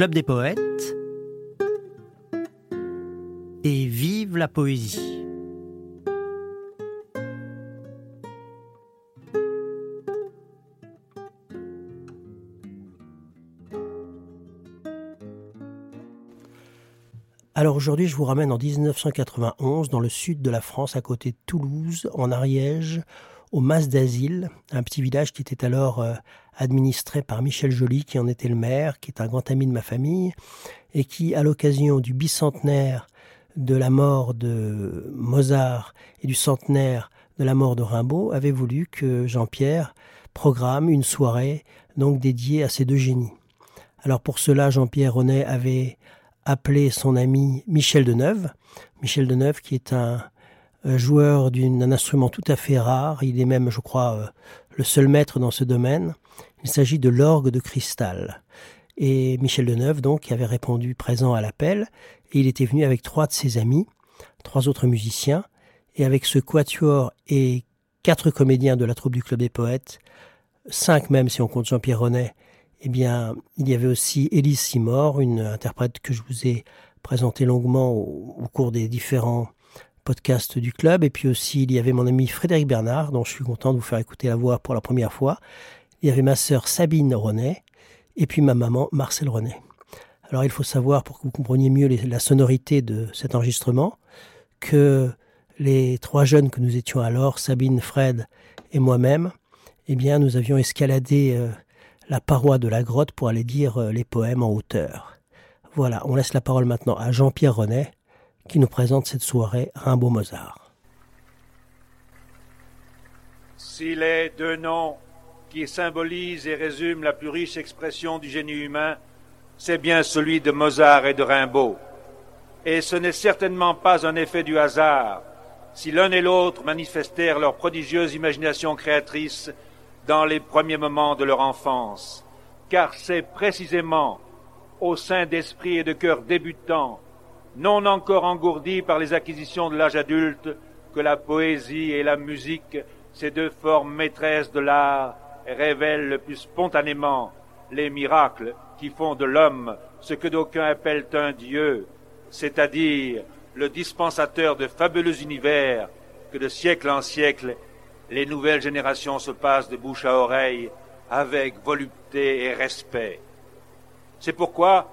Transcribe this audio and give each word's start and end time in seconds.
Club 0.00 0.14
des 0.14 0.22
poètes 0.22 0.96
et 3.64 3.84
vive 3.84 4.38
la 4.38 4.48
poésie. 4.48 5.26
Alors 17.54 17.76
aujourd'hui, 17.76 18.06
je 18.06 18.16
vous 18.16 18.24
ramène 18.24 18.52
en 18.52 18.56
1991 18.56 19.90
dans 19.90 20.00
le 20.00 20.08
sud 20.08 20.40
de 20.40 20.48
la 20.48 20.62
France, 20.62 20.96
à 20.96 21.02
côté 21.02 21.32
de 21.32 21.36
Toulouse, 21.44 22.08
en 22.14 22.32
Ariège, 22.32 23.02
au 23.52 23.60
Mas 23.60 23.88
d'Asile, 23.88 24.48
un 24.70 24.82
petit 24.82 25.02
village 25.02 25.32
qui 25.32 25.42
était 25.42 25.64
alors 25.64 26.00
euh, 26.00 26.14
administré 26.56 27.22
par 27.22 27.42
Michel 27.42 27.70
Joly, 27.70 28.04
qui 28.04 28.18
en 28.18 28.28
était 28.28 28.48
le 28.48 28.54
maire, 28.54 29.00
qui 29.00 29.10
est 29.10 29.20
un 29.20 29.26
grand 29.26 29.50
ami 29.50 29.66
de 29.66 29.72
ma 29.72 29.82
famille, 29.82 30.32
et 30.94 31.04
qui, 31.04 31.34
à 31.34 31.42
l'occasion 31.42 32.00
du 32.00 32.14
bicentenaire 32.14 33.06
de 33.56 33.74
la 33.74 33.90
mort 33.90 34.34
de 34.34 35.12
Mozart 35.14 35.94
et 36.22 36.26
du 36.26 36.34
centenaire 36.34 37.10
de 37.38 37.44
la 37.44 37.54
mort 37.54 37.76
de 37.76 37.82
Rimbaud, 37.82 38.32
avait 38.32 38.52
voulu 38.52 38.86
que 38.86 39.26
Jean-Pierre 39.26 39.94
programme 40.34 40.88
une 40.88 41.02
soirée 41.02 41.64
donc 41.96 42.20
dédiée 42.20 42.62
à 42.62 42.68
ces 42.68 42.84
deux 42.84 42.96
génies. 42.96 43.32
Alors 44.02 44.20
pour 44.20 44.38
cela, 44.38 44.70
Jean-Pierre 44.70 45.14
René 45.14 45.44
avait 45.44 45.98
appelé 46.44 46.90
son 46.90 47.16
ami 47.16 47.64
Michel 47.66 48.04
Deneuve. 48.04 48.50
Michel 49.02 49.26
Deneuve 49.26 49.60
qui 49.60 49.74
est 49.74 49.92
un 49.92 50.22
joueur 50.84 51.50
d'un 51.50 51.92
instrument 51.92 52.28
tout 52.28 52.44
à 52.46 52.56
fait 52.56 52.78
rare. 52.78 53.22
Il 53.22 53.40
est 53.40 53.44
même, 53.44 53.70
je 53.70 53.80
crois, 53.80 54.14
euh, 54.14 54.26
le 54.76 54.84
seul 54.84 55.08
maître 55.08 55.38
dans 55.38 55.50
ce 55.50 55.64
domaine. 55.64 56.14
Il 56.62 56.70
s'agit 56.70 56.98
de 56.98 57.08
l'orgue 57.08 57.50
de 57.50 57.60
cristal. 57.60 58.42
Et 58.96 59.38
Michel 59.38 59.66
Deneuve, 59.66 60.00
donc, 60.00 60.30
avait 60.30 60.46
répondu 60.46 60.94
présent 60.94 61.32
à 61.32 61.40
l'appel, 61.40 61.88
et 62.32 62.40
il 62.40 62.46
était 62.46 62.66
venu 62.66 62.84
avec 62.84 63.02
trois 63.02 63.26
de 63.26 63.32
ses 63.32 63.56
amis, 63.56 63.86
trois 64.44 64.68
autres 64.68 64.86
musiciens, 64.86 65.44
et 65.96 66.04
avec 66.04 66.26
ce 66.26 66.38
quatuor 66.38 67.12
et 67.28 67.64
quatre 68.02 68.30
comédiens 68.30 68.76
de 68.76 68.84
la 68.84 68.94
troupe 68.94 69.14
du 69.14 69.22
Club 69.22 69.40
des 69.40 69.48
Poètes, 69.48 70.00
cinq 70.68 71.10
même 71.10 71.28
si 71.28 71.40
on 71.40 71.48
compte 71.48 71.66
Jean-Pierre 71.66 72.00
Renet, 72.00 72.34
eh 72.82 72.88
bien, 72.88 73.34
il 73.56 73.68
y 73.68 73.74
avait 73.74 73.86
aussi 73.86 74.28
Élise 74.32 74.60
Simor, 74.60 75.20
une 75.20 75.40
interprète 75.40 76.00
que 76.00 76.12
je 76.12 76.22
vous 76.28 76.46
ai 76.46 76.64
présentée 77.02 77.44
longuement 77.44 77.92
au, 77.92 78.48
cours 78.52 78.72
des 78.72 78.88
différents 78.88 79.48
podcasts 80.04 80.58
du 80.58 80.72
club. 80.72 81.04
Et 81.04 81.10
puis 81.10 81.28
aussi, 81.28 81.62
il 81.62 81.72
y 81.72 81.78
avait 81.78 81.92
mon 81.92 82.06
ami 82.06 82.26
Frédéric 82.26 82.66
Bernard, 82.66 83.12
dont 83.12 83.24
je 83.24 83.30
suis 83.30 83.44
content 83.44 83.72
de 83.72 83.78
vous 83.78 83.84
faire 83.84 83.98
écouter 83.98 84.28
la 84.28 84.36
voix 84.36 84.58
pour 84.58 84.74
la 84.74 84.80
première 84.80 85.12
fois. 85.12 85.38
Il 86.02 86.08
y 86.08 86.12
avait 86.12 86.22
ma 86.22 86.36
sœur 86.36 86.68
Sabine 86.68 87.14
Renet, 87.14 87.62
et 88.16 88.26
puis 88.26 88.42
ma 88.42 88.54
maman 88.54 88.88
Marcel 88.92 89.28
Renet. 89.28 89.56
Alors, 90.30 90.44
il 90.44 90.50
faut 90.50 90.62
savoir, 90.62 91.02
pour 91.02 91.18
que 91.18 91.24
vous 91.24 91.30
compreniez 91.30 91.70
mieux 91.70 91.88
la 91.88 92.20
sonorité 92.20 92.82
de 92.82 93.08
cet 93.12 93.34
enregistrement, 93.34 93.98
que 94.60 95.10
les 95.58 95.98
trois 95.98 96.24
jeunes 96.24 96.50
que 96.50 96.60
nous 96.60 96.76
étions 96.76 97.00
alors, 97.00 97.38
Sabine, 97.38 97.80
Fred 97.80 98.26
et 98.72 98.78
moi-même, 98.78 99.32
eh 99.88 99.96
bien, 99.96 100.18
nous 100.18 100.36
avions 100.36 100.56
escaladé 100.56 101.34
euh, 101.36 101.48
la 102.08 102.20
paroi 102.20 102.58
de 102.58 102.68
la 102.68 102.82
grotte 102.82 103.12
pour 103.12 103.28
aller 103.28 103.44
dire 103.44 103.78
euh, 103.78 103.92
les 103.92 104.04
poèmes 104.04 104.42
en 104.42 104.50
hauteur. 104.50 105.18
Voilà, 105.74 106.02
on 106.06 106.14
laisse 106.14 106.32
la 106.32 106.40
parole 106.40 106.64
maintenant 106.64 106.94
à 106.94 107.12
Jean-Pierre 107.12 107.56
Renet 107.56 107.90
qui 108.50 108.58
nous 108.58 108.66
présente 108.66 109.06
cette 109.06 109.22
soirée 109.22 109.70
Rimbaud-Mozart. 109.76 110.72
Si 113.56 113.94
les 113.94 114.32
deux 114.36 114.56
noms 114.56 114.96
qui 115.48 115.68
symbolisent 115.68 116.48
et 116.48 116.56
résument 116.56 117.04
la 117.04 117.12
plus 117.12 117.28
riche 117.28 117.56
expression 117.56 118.18
du 118.18 118.28
génie 118.28 118.52
humain, 118.52 118.96
c'est 119.56 119.78
bien 119.78 120.02
celui 120.02 120.40
de 120.40 120.50
Mozart 120.50 121.06
et 121.06 121.14
de 121.14 121.22
Rimbaud. 121.22 121.76
Et 122.66 122.80
ce 122.80 122.96
n'est 122.96 123.12
certainement 123.12 123.74
pas 123.74 124.04
un 124.04 124.16
effet 124.16 124.42
du 124.42 124.58
hasard 124.58 125.22
si 125.72 125.92
l'un 125.92 126.10
et 126.10 126.20
l'autre 126.20 126.64
manifestèrent 126.64 127.38
leur 127.38 127.54
prodigieuse 127.54 128.14
imagination 128.14 128.74
créatrice 128.74 129.52
dans 130.08 130.24
les 130.24 130.40
premiers 130.40 130.76
moments 130.76 131.14
de 131.14 131.24
leur 131.24 131.38
enfance, 131.38 132.24
car 132.68 132.94
c'est 132.94 133.22
précisément 133.22 134.18
au 134.80 134.96
sein 134.96 135.26
d'esprits 135.26 135.78
et 135.78 135.84
de 135.84 135.92
cœurs 135.92 136.22
débutants, 136.22 136.98
non 137.56 137.84
encore 137.86 138.24
engourdis 138.24 138.82
par 138.82 138.98
les 138.98 139.12
acquisitions 139.12 139.70
de 139.70 139.76
l'âge 139.76 139.96
adulte, 139.96 140.56
que 140.94 141.00
la 141.00 141.16
poésie 141.16 141.92
et 141.92 142.02
la 142.02 142.16
musique, 142.16 142.78
ces 143.12 143.30
deux 143.30 143.50
formes 143.50 143.94
maîtresses 143.94 144.52
de 144.52 144.60
l'art, 144.60 145.16
révèlent 145.46 146.08
le 146.08 146.18
plus 146.18 146.36
spontanément 146.36 147.32
les 147.70 147.90
miracles 147.90 148.54
qui 148.78 148.90
font 148.90 149.14
de 149.14 149.24
l'homme 149.24 149.76
ce 150.00 150.14
que 150.14 150.28
d'aucuns 150.28 150.64
appellent 150.64 151.06
un 151.12 151.32
dieu, 151.32 151.86
c'est-à-dire 152.30 153.22
le 153.54 153.68
dispensateur 153.68 154.56
de 154.56 154.66
fabuleux 154.66 155.22
univers 155.22 155.88
que 156.32 156.38
de 156.38 156.48
siècle 156.48 156.88
en 156.88 157.02
siècle 157.02 157.56
les 158.10 158.26
nouvelles 158.26 158.62
générations 158.62 159.18
se 159.18 159.30
passent 159.30 159.68
de 159.68 159.76
bouche 159.76 160.04
à 160.04 160.16
oreille 160.16 160.70
avec 161.10 161.62
volupté 161.64 162.44
et 162.44 162.54
respect. 162.54 163.20
C'est 164.18 164.32
pourquoi, 164.32 164.88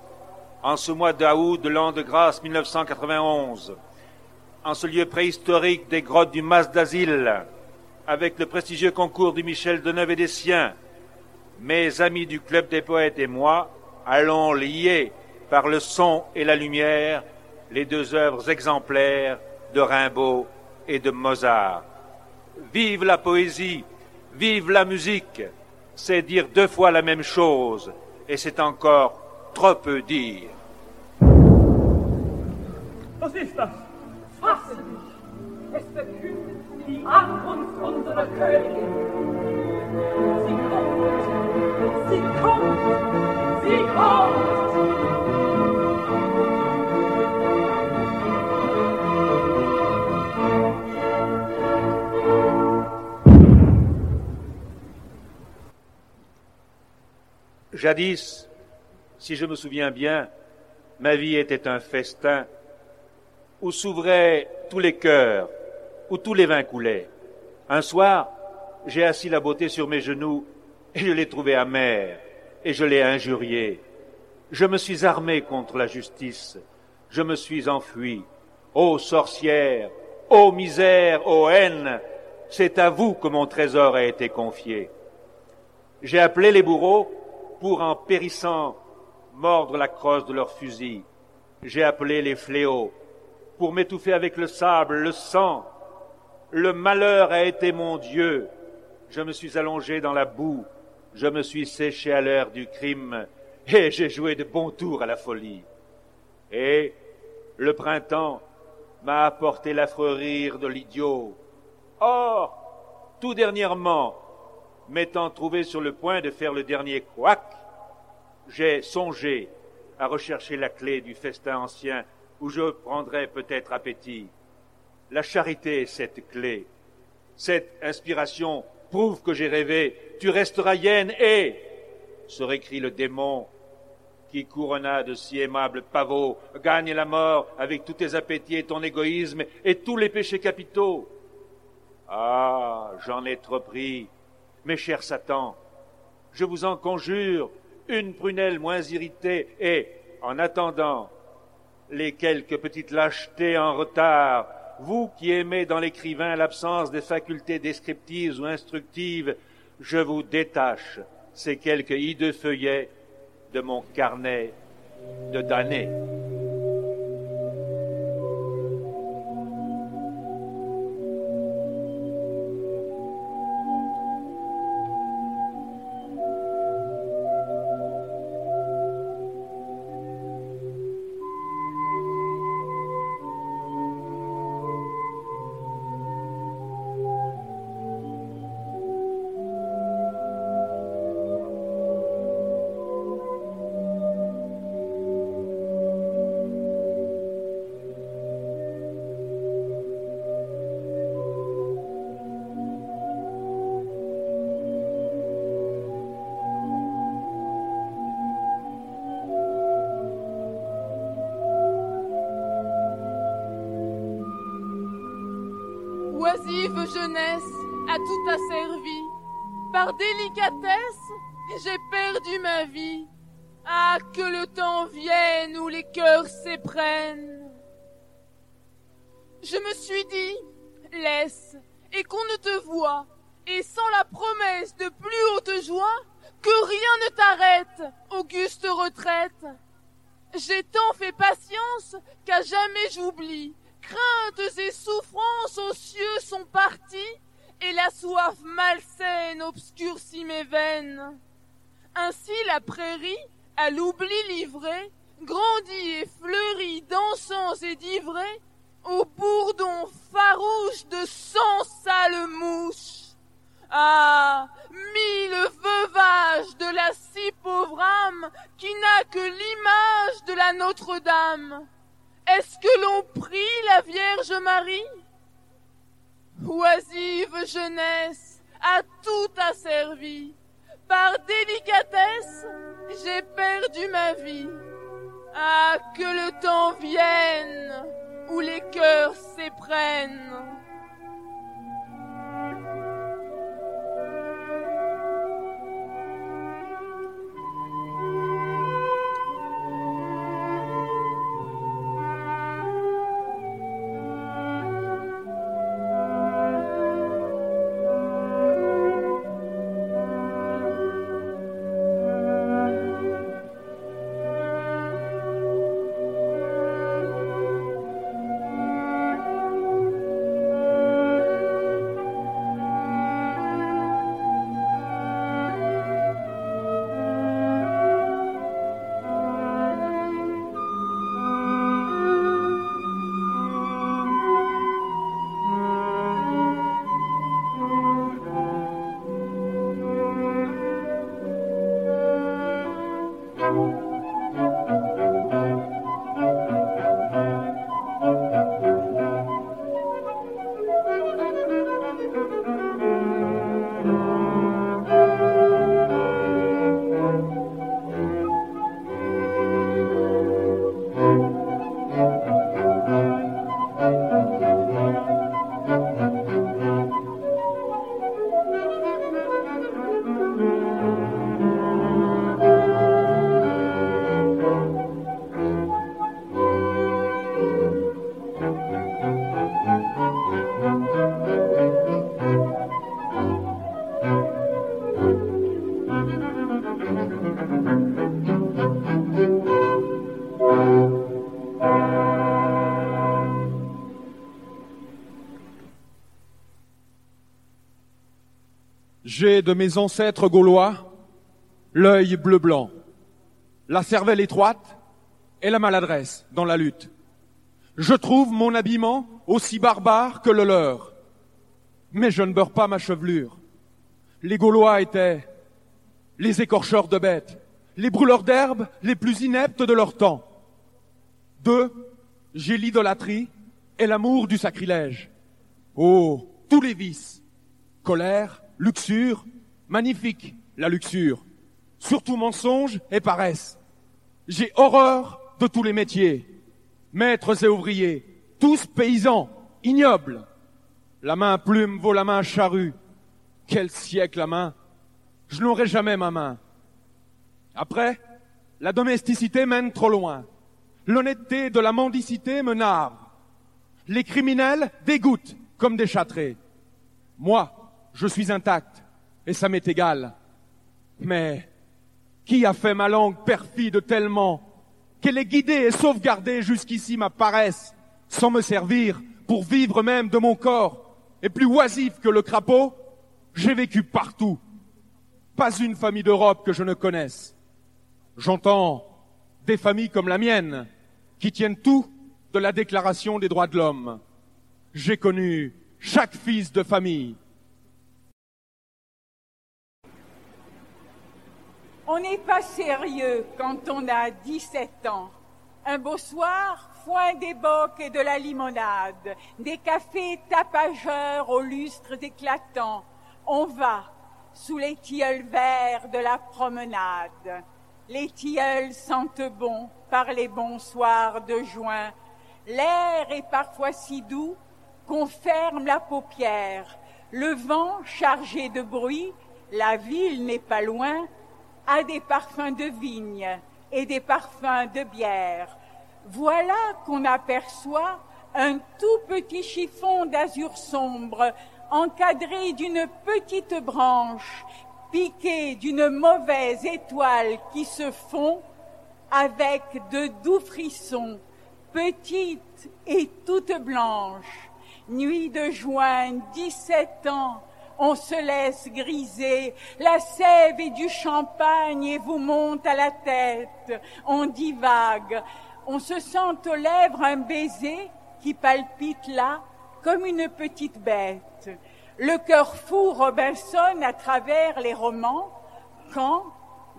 en 0.63 0.77
ce 0.77 0.91
mois 0.91 1.13
d'août 1.13 1.61
de 1.61 1.69
l'an 1.69 1.91
de 1.91 2.01
grâce 2.01 2.41
1991, 2.41 3.75
en 4.63 4.73
ce 4.73 4.87
lieu 4.87 5.05
préhistorique 5.05 5.87
des 5.89 6.01
grottes 6.01 6.31
du 6.31 6.41
Mas 6.41 6.71
d'Asile, 6.71 7.45
avec 8.05 8.39
le 8.39 8.45
prestigieux 8.45 8.91
concours 8.91 9.33
du 9.33 9.43
Michel 9.43 9.81
Deneuve 9.81 10.11
et 10.11 10.15
des 10.15 10.27
siens, 10.27 10.73
mes 11.59 12.01
amis 12.01 12.25
du 12.25 12.39
Club 12.39 12.69
des 12.69 12.81
Poètes 12.81 13.19
et 13.19 13.27
moi 13.27 13.69
allons 14.05 14.53
lier 14.53 15.11
par 15.49 15.67
le 15.67 15.79
son 15.79 16.23
et 16.35 16.43
la 16.43 16.55
lumière 16.55 17.23
les 17.71 17.85
deux 17.85 18.15
œuvres 18.15 18.49
exemplaires 18.49 19.39
de 19.73 19.81
Rimbaud 19.81 20.47
et 20.87 20.99
de 20.99 21.11
Mozart. 21.11 21.83
Vive 22.73 23.03
la 23.03 23.17
poésie, 23.17 23.83
vive 24.33 24.71
la 24.71 24.85
musique, 24.85 25.41
c'est 25.95 26.21
dire 26.21 26.47
deux 26.53 26.67
fois 26.67 26.91
la 26.91 27.01
même 27.01 27.23
chose, 27.23 27.91
et 28.27 28.37
c'est 28.37 28.59
encore 28.59 29.26
trop 29.57 29.81
peu 29.81 30.01
dire. 30.03 30.49
Was 33.19 33.33
ist 33.33 33.57
das? 33.57 33.71
Fasse 34.39 34.75
dich! 34.75 35.07
Es 35.73 35.83
verkündet 35.93 36.57
die 36.87 37.03
Ankunft 37.03 37.81
unserer 37.81 38.27
Königin. 38.27 38.93
Sie 40.45 40.57
kommt! 40.69 41.23
Sie 42.09 42.21
kommt! 42.39 42.79
Sie 43.63 43.79
kommt! 43.95 44.57
Jadis, 57.73 58.46
si 59.19 59.35
je 59.35 59.45
me 59.45 59.55
souviens 59.55 59.91
bien, 59.91 60.29
ma 60.99 61.15
vie 61.15 61.35
était 61.35 61.67
un 61.67 61.79
festin 61.79 62.45
où 63.61 63.71
s'ouvraient 63.71 64.47
tous 64.69 64.79
les 64.79 64.95
cœurs, 64.95 65.49
où 66.09 66.17
tous 66.17 66.33
les 66.33 66.45
vins 66.45 66.63
coulaient. 66.63 67.09
Un 67.69 67.81
soir, 67.81 68.29
j'ai 68.85 69.03
assis 69.03 69.29
la 69.29 69.39
beauté 69.39 69.69
sur 69.69 69.87
mes 69.87 70.01
genoux 70.01 70.45
et 70.93 70.99
je 70.99 71.11
l'ai 71.11 71.27
trouvée 71.27 71.55
amère 71.55 72.19
et 72.63 72.73
je 72.73 72.85
l'ai 72.85 73.01
injuriée. 73.01 73.81
Je 74.51 74.65
me 74.65 74.77
suis 74.77 75.05
armé 75.05 75.41
contre 75.41 75.77
la 75.77 75.87
justice, 75.87 76.57
je 77.09 77.21
me 77.21 77.35
suis 77.35 77.67
enfui. 77.67 78.23
Ô 78.73 78.97
sorcière, 78.99 79.89
ô 80.29 80.51
misère, 80.51 81.25
ô 81.27 81.49
haine, 81.49 81.99
c'est 82.49 82.79
à 82.79 82.89
vous 82.89 83.13
que 83.13 83.27
mon 83.27 83.47
trésor 83.47 83.95
a 83.95 84.03
été 84.03 84.29
confié. 84.29 84.89
J'ai 86.01 86.19
appelé 86.19 86.51
les 86.51 86.61
bourreaux 86.61 87.11
pour, 87.59 87.81
en 87.81 87.95
périssant, 87.95 88.77
mordre 89.37 89.77
la 89.77 89.87
crosse 89.87 90.25
de 90.25 90.33
leurs 90.33 90.51
fusils. 90.51 91.03
J'ai 91.63 91.83
appelé 91.83 92.21
les 92.21 92.35
fléaux 92.35 92.91
pour 93.57 93.71
m'étouffer 93.71 94.13
avec 94.13 94.35
le 94.37 94.47
sable, 94.47 94.97
le 94.97 95.11
sang. 95.11 95.65
Le 96.51 96.73
malheur 96.73 97.31
a 97.31 97.43
été 97.43 97.71
mon 97.71 97.97
Dieu. 97.97 98.47
Je 99.09 99.21
me 99.21 99.31
suis 99.31 99.57
allongé 99.57 100.01
dans 100.01 100.13
la 100.13 100.25
boue. 100.25 100.65
Je 101.13 101.27
me 101.27 101.41
suis 101.41 101.65
séché 101.65 102.11
à 102.11 102.21
l'heure 102.21 102.51
du 102.51 102.67
crime 102.67 103.27
et 103.67 103.91
j'ai 103.91 104.09
joué 104.09 104.35
de 104.35 104.43
bons 104.43 104.71
tours 104.71 105.01
à 105.01 105.05
la 105.05 105.15
folie. 105.15 105.63
Et 106.51 106.93
le 107.57 107.73
printemps 107.73 108.41
m'a 109.03 109.25
apporté 109.25 109.73
l'affreux 109.73 110.13
rire 110.13 110.59
de 110.59 110.67
l'idiot. 110.67 111.35
Or, 111.99 113.15
tout 113.19 113.33
dernièrement, 113.33 114.15
m'étant 114.89 115.29
trouvé 115.29 115.63
sur 115.63 115.81
le 115.81 115.93
point 115.93 116.21
de 116.21 116.31
faire 116.31 116.53
le 116.53 116.63
dernier 116.63 117.01
couac, 117.01 117.41
j'ai 118.49 118.81
songé 118.81 119.49
à 119.99 120.07
rechercher 120.07 120.57
la 120.57 120.69
clé 120.69 121.01
du 121.01 121.13
festin 121.13 121.57
ancien 121.59 122.05
où 122.39 122.49
je 122.49 122.69
prendrais 122.71 123.27
peut-être 123.27 123.73
appétit. 123.73 124.27
La 125.11 125.21
charité 125.21 125.81
est 125.81 125.85
cette 125.85 126.27
clé. 126.29 126.65
Cette 127.35 127.77
inspiration 127.81 128.63
prouve 128.89 129.21
que 129.21 129.33
j'ai 129.33 129.47
rêvé. 129.47 130.15
Tu 130.19 130.29
resteras 130.29 130.75
hyène 130.75 131.13
et, 131.19 131.55
se 132.27 132.43
récrie 132.43 132.79
le 132.79 132.91
démon, 132.91 133.47
qui 134.29 134.45
couronna 134.45 135.03
de 135.03 135.13
si 135.13 135.39
aimables 135.39 135.83
pavots, 135.83 136.37
gagne 136.63 136.93
la 136.93 137.05
mort 137.05 137.47
avec 137.57 137.85
tous 137.85 137.93
tes 137.93 138.15
appétits 138.15 138.57
et 138.57 138.63
ton 138.63 138.83
égoïsme 138.83 139.43
et 139.63 139.75
tous 139.75 139.97
les 139.97 140.09
péchés 140.09 140.39
capitaux. 140.39 141.07
Ah, 142.09 142.91
j'en 143.05 143.25
ai 143.25 143.37
trop 143.37 143.59
pris, 143.59 144.07
mes 144.65 144.77
chers 144.77 145.03
Satan, 145.03 145.55
je 146.33 146.45
vous 146.45 146.65
en 146.65 146.77
conjure, 146.77 147.49
une 147.89 148.13
prunelle 148.13 148.59
moins 148.59 148.81
irritée 148.81 149.47
et, 149.59 149.87
en 150.21 150.39
attendant, 150.39 151.09
les 151.91 152.13
quelques 152.13 152.57
petites 152.57 152.91
lâchetés 152.91 153.57
en 153.57 153.75
retard, 153.75 154.47
vous 154.79 155.09
qui 155.17 155.31
aimez 155.31 155.65
dans 155.65 155.79
l'écrivain 155.79 156.35
l'absence 156.35 156.91
des 156.91 157.01
facultés 157.01 157.59
descriptives 157.59 158.39
ou 158.39 158.45
instructives, 158.45 159.35
je 159.79 159.97
vous 159.97 160.23
détache 160.23 160.99
ces 161.33 161.57
quelques 161.57 161.91
hideux 161.91 162.33
feuillets 162.33 162.89
de 163.53 163.61
mon 163.61 163.81
carnet 163.93 164.51
de 165.31 165.41
damnés. 165.41 165.89
Jeunesse 216.85 217.53
a 217.89 217.95
tout 217.95 218.29
asservi. 218.29 219.01
Par 219.73 219.93
délicatesse, 219.93 221.11
j'ai 221.63 221.77
perdu 221.91 222.39
ma 222.39 222.63
vie. 222.65 223.07
Ah, 223.65 223.97
que 224.13 224.21
le 224.21 224.47
temps 224.47 224.85
vienne 224.85 225.57
où 225.57 225.67
les 225.67 225.83
cœurs 225.83 226.27
s'éprennent. 226.27 227.51
Je 229.43 229.57
me 229.57 229.73
suis 229.73 230.05
dit, 230.05 230.97
laisse, 230.97 231.57
et 231.91 232.03
qu'on 232.03 232.23
ne 232.31 232.37
te 232.37 232.65
voie, 232.65 233.05
et 233.45 233.61
sans 233.63 233.87
la 233.89 234.05
promesse 234.05 234.75
de 234.75 234.89
plus 234.89 235.35
haute 235.35 235.63
joie, 235.65 235.99
que 236.41 236.65
rien 236.65 237.05
ne 237.05 237.15
t'arrête, 237.15 237.93
auguste 238.11 238.67
retraite. 238.69 239.45
J'ai 240.35 240.63
tant 240.63 240.93
fait 240.93 241.13
patience 241.13 241.95
qu'à 242.25 242.41
jamais 242.41 242.89
j'oublie 242.91 243.53
craintes 243.87 244.57
et 244.57 244.71
souffrances 244.71 245.57
aux 245.57 245.73
cieux 245.73 246.19
sont 246.19 246.45
parties, 246.45 247.15
et 247.61 247.71
la 247.73 247.89
soif 247.89 248.35
malsaine 248.43 249.41
obscurcit 249.41 250.25
mes 250.25 250.43
veines. 250.43 251.19
Ainsi 251.95 252.31
la 252.47 252.59
prairie, 252.59 253.25
à 253.55 253.69
l'oubli 253.71 254.23
livrée, 254.29 254.91
grandit 255.21 255.89
et 256.01 256.09
fleurit 256.21 256.83
d'encens 256.83 257.63
et 257.63 257.75
d'ivrée, 257.75 258.41
au 258.83 259.05
bourdon 259.05 259.89
farouche 260.13 260.85
de 260.89 261.05
cent 261.05 261.63
sales 261.83 262.27
mouches. 262.27 263.15
Ah, 263.69 264.47
mille 264.71 265.37
veuvages 265.61 266.55
de 266.57 266.73
la 266.73 266.91
si 266.93 267.31
pauvre 267.43 267.81
âme 267.81 268.29
qui 268.57 268.73
n'a 268.73 269.03
que 269.11 269.19
l'image 269.19 270.23
de 270.27 270.33
la 270.33 270.53
Notre-Dame. 270.53 271.67
Est-ce 272.35 272.57
que 272.59 272.81
l'on 272.81 273.21
prie 273.21 273.37
la 273.67 273.81
Vierge 273.81 274.33
Marie? 274.43 274.83
Oisive 276.45 277.45
jeunesse, 277.45 278.41
à 278.61 278.81
tout 279.01 279.31
asservi. 279.49 280.33
Par 280.87 281.13
délicatesse, 281.25 282.45
j'ai 283.03 283.21
perdu 283.21 283.87
ma 283.91 284.13
vie. 284.13 284.49
Ah, 285.35 285.77
que 285.95 286.03
le 286.03 286.41
temps 286.41 286.73
vienne 286.79 287.85
où 288.29 288.39
les 288.39 288.61
cœurs 288.71 289.15
s'éprennent. 289.15 290.56
J'ai 399.19 399.41
de 399.41 399.55
mes 399.55 399.79
ancêtres 399.79 400.29
gaulois 400.29 400.93
l'œil 401.73 402.17
bleu-blanc, 402.17 402.69
la 403.67 403.81
cervelle 403.81 404.19
étroite 404.19 404.77
et 405.41 405.49
la 405.49 405.57
maladresse 405.57 406.27
dans 406.33 406.45
la 406.45 406.55
lutte. 406.55 406.91
Je 407.77 407.95
trouve 407.95 408.31
mon 408.31 408.53
habillement 408.53 409.07
aussi 409.25 409.57
barbare 409.57 410.21
que 410.21 410.29
le 410.29 410.43
leur, 410.43 410.93
mais 411.93 412.11
je 412.11 412.21
ne 412.21 412.31
beurre 412.31 412.51
pas 412.51 412.67
ma 412.67 412.77
chevelure. 412.77 413.39
Les 414.21 414.37
Gaulois 414.37 414.81
étaient 414.81 415.27
les 416.19 416.43
écorcheurs 416.43 416.87
de 416.87 416.99
bêtes, 416.99 417.41
les 417.75 417.89
brûleurs 417.89 418.21
d'herbes 418.21 418.67
les 418.83 418.95
plus 418.95 419.21
ineptes 419.21 419.63
de 419.63 419.73
leur 419.73 419.97
temps. 419.97 420.27
D'eux, 421.43 421.73
j'ai 422.35 422.59
l'idolâtrie 422.59 423.29
et 423.79 423.87
l'amour 423.87 424.27
du 424.27 424.37
sacrilège. 424.37 425.09
Oh, 425.75 426.29
tous 426.51 426.61
les 426.61 426.75
vices, 426.75 427.23
colère, 427.81 428.43
luxure, 428.57 429.25
magnifique 429.67 430.35
la 430.57 430.69
luxure, 430.69 431.23
surtout 431.79 432.17
mensonge 432.17 432.79
et 432.91 432.99
paresse. 432.99 433.59
J'ai 434.27 434.51
horreur 434.55 435.19
de 435.39 435.47
tous 435.47 435.63
les 435.63 435.73
métiers, 435.73 436.27
maîtres 436.93 437.43
et 437.43 437.47
ouvriers, 437.47 438.05
tous 438.39 438.65
paysans, 438.65 439.29
ignobles. 439.63 440.25
La 441.01 441.15
main 441.15 441.37
plume 441.37 441.79
vaut 441.79 441.93
la 441.93 442.03
main 442.03 442.21
charrue. 442.21 442.73
Quel 443.47 443.69
siècle 443.69 444.19
la 444.19 444.27
main 444.27 444.53
Je 445.27 445.41
n'aurai 445.41 445.67
jamais 445.67 445.95
ma 445.95 446.11
main. 446.11 446.37
Après, 447.55 447.99
la 448.59 448.73
domesticité 448.73 449.45
mène 449.45 449.71
trop 449.71 449.89
loin. 449.89 450.25
L'honnêteté 450.85 451.49
de 451.49 451.59
la 451.59 451.71
mendicité 451.71 452.41
me 452.43 452.53
narre. 452.53 453.11
Les 453.87 454.03
criminels 454.03 454.71
dégoûtent 454.85 455.37
comme 455.57 455.77
des 455.77 455.87
châtrés. 455.87 456.37
Moi, 457.17 457.66
je 457.97 458.05
suis 458.05 458.31
intact 458.31 458.83
et 459.25 459.33
ça 459.33 459.49
m'est 459.49 459.67
égal. 459.67 460.13
Mais 460.99 461.49
qui 462.25 462.45
a 462.45 462.53
fait 462.53 462.75
ma 462.75 462.87
langue 462.87 463.23
perfide 463.25 463.83
tellement 463.87 464.43
qu'elle 465.01 465.17
est 465.17 465.25
guidée 465.25 465.65
et 465.67 465.71
sauvegardée 465.71 466.43
jusqu'ici 466.43 466.95
ma 466.95 467.09
paresse, 467.09 467.73
sans 468.07 468.29
me 468.29 468.41
servir 468.41 469.01
pour 469.25 469.43
vivre 469.43 469.81
même 469.81 470.09
de 470.09 470.19
mon 470.19 470.35
corps, 470.35 470.95
et 471.23 471.29
plus 471.29 471.47
oisif 471.47 471.99
que 471.99 472.09
le 472.09 472.21
crapaud? 472.21 472.75
J'ai 473.33 473.55
vécu 473.55 473.81
partout. 473.81 474.37
Pas 475.35 475.57
une 475.57 475.75
famille 475.75 476.03
d'Europe 476.03 476.45
que 476.45 476.53
je 476.53 476.63
ne 476.63 476.75
connaisse. 476.75 477.35
J'entends 478.15 478.85
des 479.47 479.57
familles 479.57 479.89
comme 479.89 480.07
la 480.07 480.19
mienne, 480.19 480.67
qui 481.19 481.31
tiennent 481.31 481.57
tout 481.57 481.91
de 482.31 482.39
la 482.39 482.51
Déclaration 482.51 483.17
des 483.17 483.29
droits 483.29 483.47
de 483.47 483.57
l'homme. 483.57 483.99
J'ai 484.75 484.97
connu 484.97 485.55
chaque 485.79 486.15
fils 486.15 486.51
de 486.51 486.61
famille, 486.61 487.15
On 491.89 491.99
n'est 491.99 492.17
pas 492.17 492.41
sérieux 492.41 493.25
quand 493.37 493.69
on 493.69 493.87
a 493.87 494.11
17 494.11 494.87
ans. 494.87 495.09
Un 495.65 495.77
beau 495.77 495.97
soir, 495.97 496.69
foin 496.83 497.13
des 497.13 497.33
bocs 497.33 497.79
et 497.79 497.89
de 497.89 498.01
la 498.01 498.19
limonade, 498.19 499.15
des 499.39 499.57
cafés 499.57 500.19
tapageurs 500.29 501.29
aux 501.29 501.39
lustres 501.39 501.97
éclatants. 502.01 502.83
On 503.25 503.45
va 503.45 503.85
sous 504.33 504.57
les 504.57 504.75
tilleuls 504.75 505.23
verts 505.27 505.87
de 505.87 505.99
la 505.99 506.17
promenade. 506.17 507.43
Les 507.87 508.09
tilleuls 508.09 508.73
sentent 508.73 509.31
bon 509.39 509.69
par 509.89 510.11
les 510.11 510.27
bons 510.27 510.59
soirs 510.59 511.21
de 511.21 511.41
juin. 511.43 511.93
L'air 512.47 513.09
est 513.11 513.29
parfois 513.31 513.71
si 513.71 514.01
doux 514.01 514.35
qu'on 514.87 515.05
ferme 515.05 515.65
la 515.65 515.79
paupière. 515.79 516.77
Le 517.11 517.33
vent 517.33 517.77
chargé 517.85 518.49
de 518.49 518.61
bruit, 518.61 519.13
la 519.53 519.77
ville 519.77 520.25
n'est 520.25 520.39
pas 520.39 520.61
loin, 520.61 521.07
a 521.67 521.83
des 521.83 521.99
parfums 521.99 522.55
de 522.57 522.65
vigne 522.79 523.39
et 523.71 523.85
des 523.85 523.99
parfums 523.99 524.67
de 524.73 524.83
bière. 524.83 525.55
Voilà 526.05 526.73
qu'on 526.85 527.03
aperçoit 527.05 527.99
un 528.33 528.57
tout 528.57 528.99
petit 529.07 529.43
chiffon 529.43 530.05
d'azur 530.05 530.57
sombre 530.57 531.33
encadré 531.69 532.53
d'une 532.53 532.87
petite 533.05 533.61
branche 533.63 534.45
piqué 534.91 535.55
d'une 535.55 535.89
mauvaise 535.89 536.65
étoile 536.65 537.37
qui 537.51 537.65
se 537.65 537.91
fond 537.91 538.41
avec 539.11 539.63
de 539.91 540.07
doux 540.23 540.39
frissons, 540.39 541.19
petite 541.73 542.69
et 542.85 543.09
toute 543.25 543.51
blanche. 543.61 544.49
Nuit 544.89 545.29
de 545.29 545.51
juin, 545.51 546.13
dix-sept 546.33 547.07
ans, 547.07 547.41
on 547.79 547.95
se 547.95 548.15
laisse 548.15 548.69
griser, 548.69 549.53
la 549.79 549.99
sève 549.99 550.59
et 550.59 550.69
du 550.71 550.89
champagne 550.89 551.83
et 551.85 551.97
vous 551.97 552.17
monte 552.17 552.65
à 552.65 552.75
la 552.75 552.91
tête, 552.91 553.81
on 554.05 554.25
divague, 554.25 555.21
on 555.65 555.79
se 555.79 555.99
sent 555.99 556.49
aux 556.49 556.55
lèvres 556.55 557.03
un 557.03 557.17
baiser 557.17 557.89
qui 558.19 558.33
palpite 558.33 559.07
là 559.07 559.41
comme 559.83 560.05
une 560.05 560.27
petite 560.29 560.79
bête. 560.79 561.49
Le 561.97 562.17
cœur 562.17 562.55
fou 562.55 562.91
Robinson 562.91 563.81
à 563.81 563.93
travers 563.93 564.59
les 564.59 564.73
romans, 564.73 565.29
quand, 565.93 566.23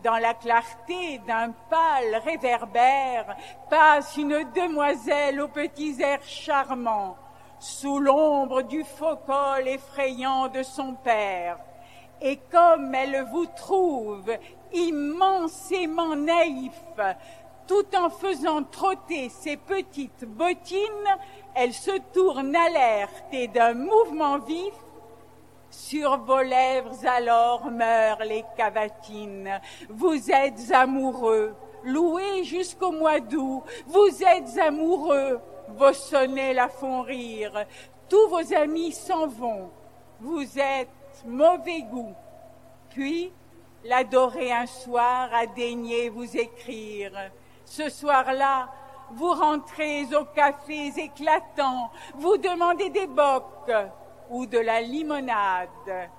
dans 0.05 0.19
la 0.19 0.35
clarté 0.35 1.19
d'un 1.27 1.51
pâle 1.71 2.23
réverbère, 2.25 3.37
passe 3.69 4.17
une 4.17 4.45
demoiselle 4.55 5.41
aux 5.41 5.49
petits 5.49 6.01
airs 6.01 6.23
charmants, 6.23 7.17
sous 7.61 7.99
l'ombre 7.99 8.63
du 8.63 8.85
faux 8.85 9.17
col 9.27 9.69
effrayant 9.69 10.49
de 10.49 10.63
son 10.63 10.95
père. 10.95 11.59
Et 12.21 12.39
comme 12.51 12.95
elle 12.95 13.27
vous 13.31 13.47
trouve 13.47 14.31
immensément 14.73 16.17
naïf, 16.17 16.73
tout 17.67 17.87
en 17.97 18.11
faisant 18.11 18.65
trotter 18.65 19.29
ses 19.29 19.57
petites 19.57 20.25
bottines, 20.25 21.17
elle 21.55 21.73
se 21.73 21.99
tourne 22.13 22.57
alerte 22.57 23.25
et 23.33 23.49
d'un 23.49 23.75
mouvement 23.75 24.39
vif, 24.39 24.75
sur 25.71 26.17
vos 26.19 26.43
lèvres 26.43 27.07
alors 27.07 27.71
meurent 27.71 28.25
les 28.25 28.45
cavatines. 28.57 29.61
Vous 29.91 30.31
êtes 30.31 30.73
amoureux, 30.73 31.55
loué 31.85 32.43
jusqu'au 32.45 32.91
mois 32.91 33.21
d'août, 33.21 33.63
vous 33.87 34.23
êtes 34.23 34.59
amoureux, 34.59 35.41
vos 35.77 35.93
sonnets 35.93 36.55
la 36.55 36.69
font 36.69 37.03
rire, 37.03 37.67
tous 38.09 38.29
vos 38.29 38.55
amis 38.55 38.93
s'en 38.93 39.27
vont, 39.27 39.71
vous 40.21 40.59
êtes 40.59 40.89
mauvais 41.27 41.83
goût. 41.83 42.15
Puis, 42.91 43.33
l'adoré 43.85 44.53
un 44.53 44.67
soir 44.67 45.29
a 45.33 45.47
daigné 45.47 46.09
vous 46.09 46.37
écrire. 46.37 47.13
Ce 47.65 47.89
soir-là, 47.89 48.69
vous 49.11 49.33
rentrez 49.33 50.07
aux 50.15 50.25
cafés 50.25 50.93
éclatants, 50.97 51.91
vous 52.15 52.37
demandez 52.37 52.91
des 52.91 53.07
bocs 53.07 53.73
ou 54.31 54.47
de 54.47 54.59
la 54.59 54.81
limonade. 54.81 56.11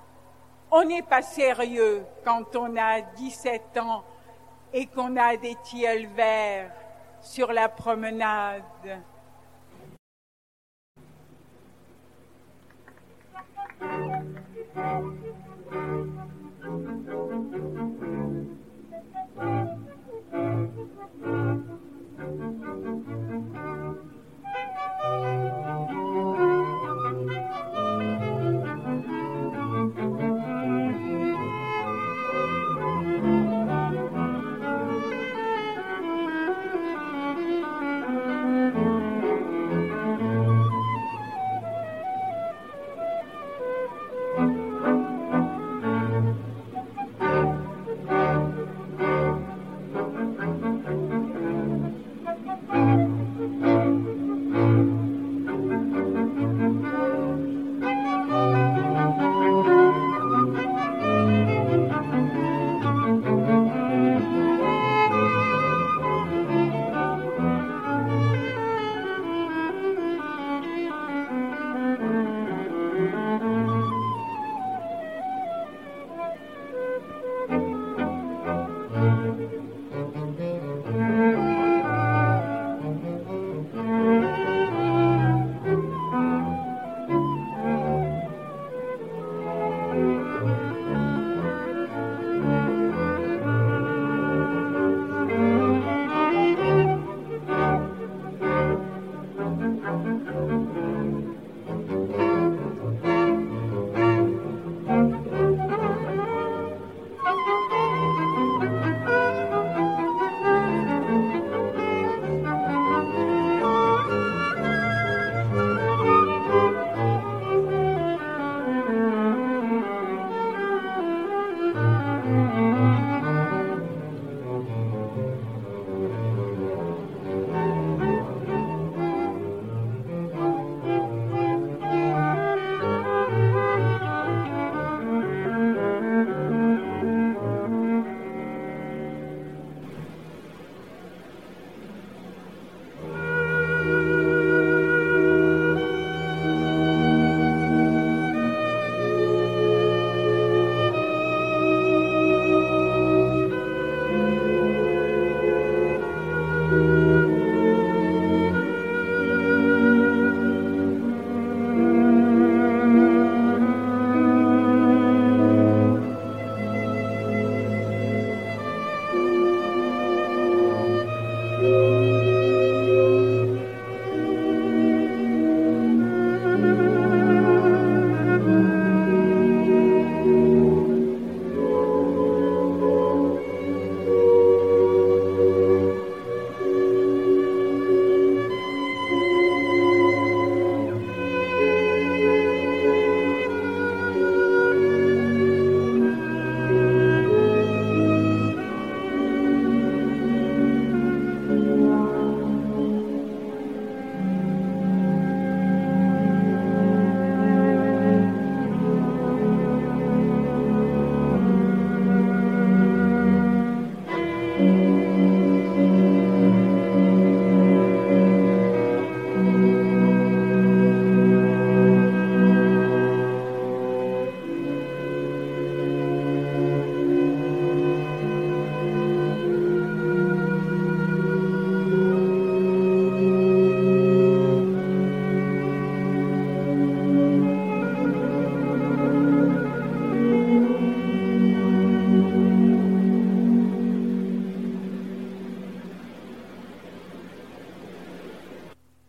On 0.70 0.84
n'est 0.84 1.02
pas 1.02 1.22
sérieux 1.22 2.04
quand 2.24 2.54
on 2.56 2.76
a 2.76 3.00
17 3.00 3.78
ans 3.78 4.04
et 4.72 4.86
qu'on 4.86 5.16
a 5.16 5.36
des 5.36 5.56
tilleuls 5.64 6.06
verts 6.06 6.70
sur 7.20 7.52
la 7.52 7.68
promenade. 7.68 8.62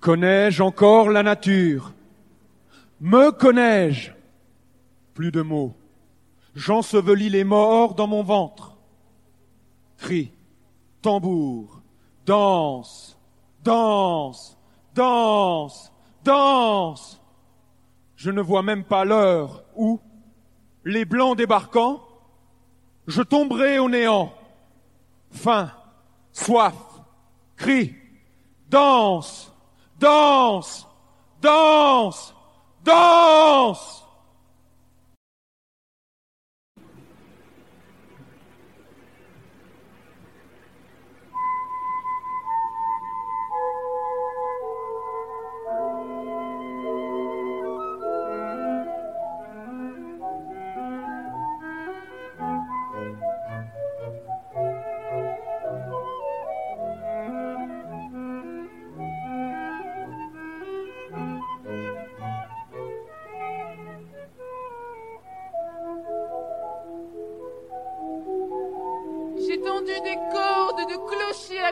Connais-je 0.01 0.63
encore 0.63 1.11
la 1.11 1.21
nature? 1.21 1.93
Me 2.99 3.31
connais-je? 3.31 4.11
Plus 5.13 5.31
de 5.31 5.43
mots. 5.43 5.75
J'ensevelis 6.55 7.29
les 7.29 7.43
morts 7.43 7.93
dans 7.93 8.07
mon 8.07 8.23
ventre. 8.23 8.75
Cris, 9.97 10.31
tambour, 11.03 11.83
danse, 12.25 13.15
danse, 13.63 14.57
danse, 14.95 15.93
danse. 16.23 17.21
Je 18.15 18.31
ne 18.31 18.41
vois 18.41 18.63
même 18.63 18.83
pas 18.83 19.05
l'heure 19.05 19.63
où, 19.75 19.99
les 20.83 21.05
blancs 21.05 21.37
débarquant, 21.37 22.01
je 23.05 23.21
tomberai 23.21 23.77
au 23.77 23.87
néant. 23.87 24.33
Faim, 25.29 25.71
soif, 26.31 26.73
cri, 27.55 27.95
danse, 28.67 29.50
danse, 30.01 30.87
danse, 31.39 32.33
danse. 32.83 34.00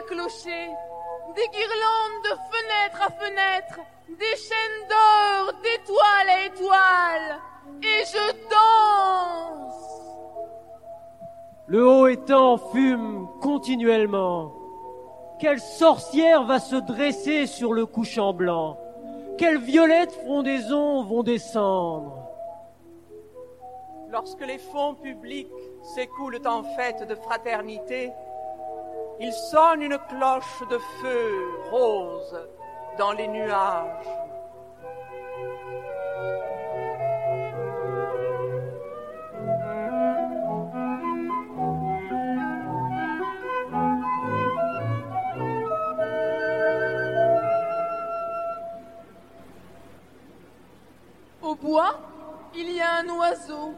À 0.00 0.02
clocher, 0.02 0.70
des 1.36 1.48
guirlandes 1.48 2.22
de 2.24 2.34
fenêtre 2.50 3.02
à 3.02 3.10
fenêtre, 3.10 3.80
des 4.08 4.36
chaînes 4.36 4.88
d'or 4.88 5.52
d'étoile 5.62 6.28
à 6.28 6.46
étoile, 6.46 7.40
et 7.82 8.04
je 8.06 8.32
danse. 8.50 9.74
Le 11.66 11.86
haut 11.86 12.06
étang 12.08 12.56
fume 12.72 13.28
continuellement. 13.40 14.52
Quelle 15.38 15.60
sorcière 15.60 16.44
va 16.44 16.58
se 16.58 16.76
dresser 16.76 17.46
sur 17.46 17.72
le 17.72 17.86
couchant 17.86 18.32
blanc? 18.32 18.78
Quelles 19.38 19.60
violettes 19.60 20.12
frondaisons 20.12 21.04
vont 21.04 21.22
descendre? 21.22 22.26
Lorsque 24.10 24.44
les 24.44 24.58
fonds 24.58 24.94
publics 24.94 25.48
s'écoulent 25.82 26.40
en 26.46 26.62
fête 26.62 27.06
de 27.06 27.14
fraternité, 27.14 28.10
il 29.20 29.32
sonne 29.34 29.82
une 29.82 29.98
cloche 30.08 30.62
de 30.70 30.78
feu 30.78 31.50
rose 31.70 32.48
dans 32.96 33.12
les 33.12 33.28
nuages. 33.28 34.06
Au 51.42 51.54
bois, 51.54 51.94
il 52.54 52.70
y 52.70 52.80
a 52.80 52.94
un 53.00 53.08
oiseau. 53.10 53.74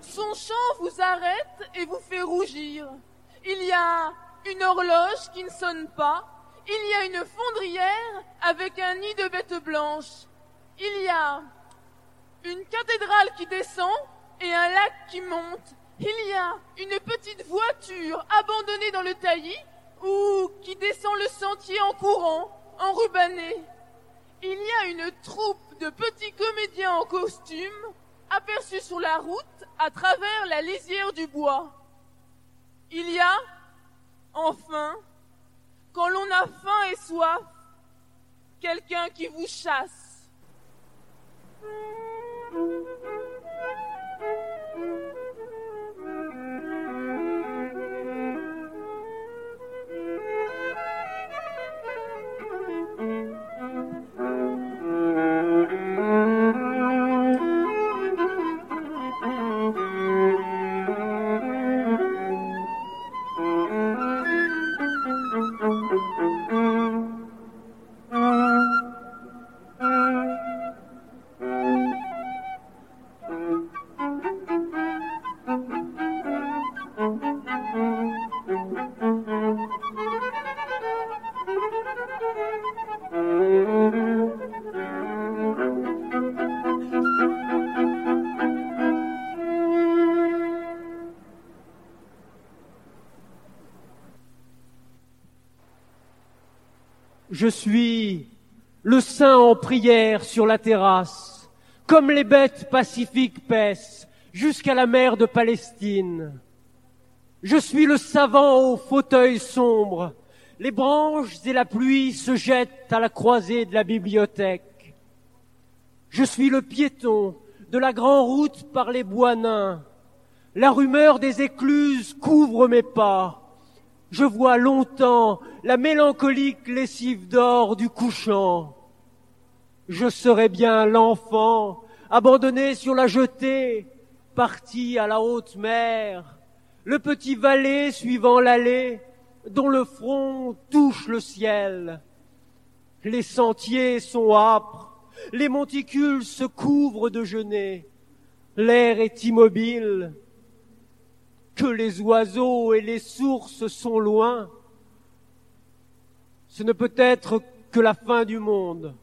Son 0.00 0.32
chant 0.34 0.54
vous 0.80 1.00
arrête 1.00 1.70
et 1.74 1.84
vous 1.84 1.98
fait 2.08 2.22
rougir. 2.22 2.88
Il 3.44 3.62
y 3.62 3.72
a 3.72 4.12
une 4.50 4.62
horloge 4.62 5.30
qui 5.32 5.44
ne 5.44 5.50
sonne 5.50 5.88
pas. 5.96 6.24
Il 6.68 6.90
y 6.90 6.94
a 6.94 7.04
une 7.04 7.26
fondrière 7.26 8.24
avec 8.42 8.78
un 8.78 8.94
nid 8.96 9.14
de 9.14 9.28
bêtes 9.28 9.64
blanches. 9.64 10.26
Il 10.78 11.02
y 11.02 11.08
a 11.08 11.42
une 12.44 12.64
cathédrale 12.66 13.30
qui 13.36 13.46
descend 13.46 13.96
et 14.40 14.52
un 14.52 14.68
lac 14.70 14.92
qui 15.10 15.20
monte. 15.20 15.74
Il 15.98 16.28
y 16.28 16.34
a 16.34 16.56
une 16.78 16.98
petite 17.00 17.46
voiture 17.46 18.24
abandonnée 18.38 18.90
dans 18.92 19.02
le 19.02 19.14
taillis 19.14 19.64
ou 20.02 20.50
qui 20.62 20.76
descend 20.76 21.16
le 21.18 21.28
sentier 21.28 21.80
en 21.80 21.92
courant, 21.94 22.50
enrubanné. 22.78 23.56
Il 24.42 24.58
y 24.58 24.70
a 24.82 24.86
une 24.88 25.10
troupe 25.22 25.78
de 25.80 25.88
petits 25.90 26.32
comédiens 26.32 26.92
en 26.92 27.04
costume 27.04 27.72
aperçus 28.30 28.80
sur 28.80 29.00
la 29.00 29.18
route 29.18 29.64
à 29.78 29.90
travers 29.90 30.46
la 30.48 30.60
lisière 30.62 31.12
du 31.12 31.26
bois. 31.26 31.72
Il 32.90 33.10
y 33.10 33.18
a, 33.18 33.32
enfin, 34.36 34.94
quand 35.92 36.08
l'on 36.08 36.30
a 36.30 36.46
faim 36.46 36.82
et 36.92 36.96
soif, 36.96 37.42
quelqu'un 38.60 39.08
qui 39.08 39.26
vous 39.26 39.46
chasse. 39.46 40.30
Je 97.46 97.50
suis 97.52 98.26
le 98.82 99.00
saint 99.00 99.36
en 99.36 99.54
prière 99.54 100.24
sur 100.24 100.46
la 100.46 100.58
terrasse, 100.58 101.48
comme 101.86 102.10
les 102.10 102.24
bêtes 102.24 102.68
pacifiques 102.72 103.46
paissent 103.46 104.08
jusqu'à 104.32 104.74
la 104.74 104.88
mer 104.88 105.16
de 105.16 105.26
Palestine. 105.26 106.40
Je 107.44 107.56
suis 107.56 107.86
le 107.86 107.98
savant 107.98 108.72
au 108.72 108.76
fauteuil 108.76 109.38
sombre, 109.38 110.12
les 110.58 110.72
branches 110.72 111.36
et 111.44 111.52
la 111.52 111.64
pluie 111.64 112.14
se 112.14 112.34
jettent 112.34 112.92
à 112.92 112.98
la 112.98 113.08
croisée 113.08 113.64
de 113.64 113.74
la 113.74 113.84
bibliothèque. 113.84 114.96
Je 116.10 116.24
suis 116.24 116.50
le 116.50 116.62
piéton 116.62 117.36
de 117.70 117.78
la 117.78 117.92
grande 117.92 118.26
route 118.26 118.72
par 118.72 118.90
les 118.90 119.04
bois 119.04 119.36
nains. 119.36 119.84
La 120.56 120.72
rumeur 120.72 121.20
des 121.20 121.42
écluses 121.42 122.12
couvre 122.14 122.66
mes 122.66 122.82
pas. 122.82 123.45
Je 124.10 124.24
vois 124.24 124.56
longtemps 124.56 125.40
la 125.64 125.76
mélancolique 125.76 126.68
lessive 126.68 127.28
d'or 127.28 127.76
du 127.76 127.88
couchant. 127.88 128.76
Je 129.88 130.08
serai 130.08 130.48
bien 130.48 130.86
l'enfant 130.86 131.82
abandonné 132.10 132.74
sur 132.74 132.94
la 132.94 133.06
jetée, 133.08 133.86
parti 134.34 134.98
à 134.98 135.06
la 135.06 135.20
haute 135.20 135.56
mer, 135.56 136.38
le 136.84 136.98
petit 136.98 137.34
valet 137.34 137.90
suivant 137.90 138.38
l'allée 138.38 139.00
dont 139.50 139.68
le 139.68 139.84
front 139.84 140.56
touche 140.70 141.08
le 141.08 141.20
ciel. 141.20 142.00
Les 143.02 143.22
sentiers 143.22 144.00
sont 144.00 144.34
âpres, 144.34 144.92
les 145.32 145.48
monticules 145.48 146.24
se 146.24 146.44
couvrent 146.44 147.10
de 147.10 147.24
genêts, 147.24 147.86
l'air 148.56 149.00
est 149.00 149.24
immobile, 149.24 150.14
que 151.56 151.66
les 151.66 152.00
oiseaux 152.00 152.74
et 152.74 152.80
les 152.80 153.00
sources 153.00 153.66
sont 153.66 153.98
loin. 153.98 154.48
Ce 156.48 156.62
ne 156.62 156.72
peut 156.72 156.92
être 156.96 157.42
que 157.72 157.80
la 157.80 157.94
fin 157.94 158.24
du 158.24 158.38
monde 158.38 158.94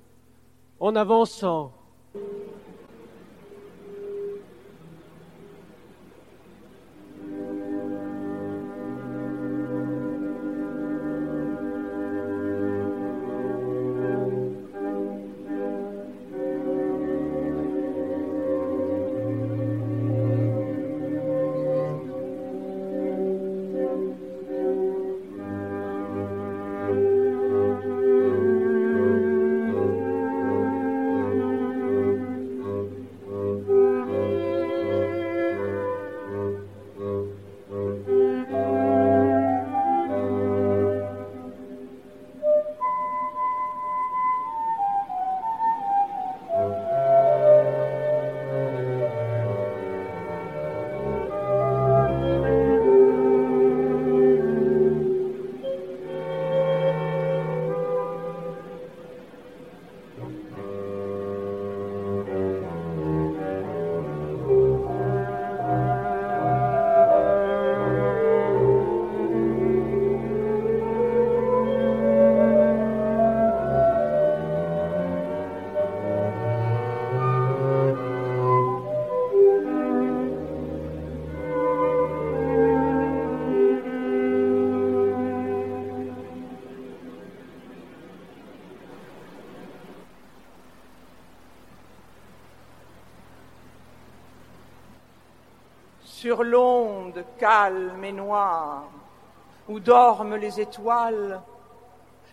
en 0.80 0.96
avançant. 0.96 1.74
Sur 96.24 96.46
l'onde 96.46 97.26
calme 97.38 98.02
et 98.06 98.14
noire, 98.14 98.86
où 99.68 99.82
dorment 99.82 100.38
les 100.38 100.62
étoiles, 100.62 101.42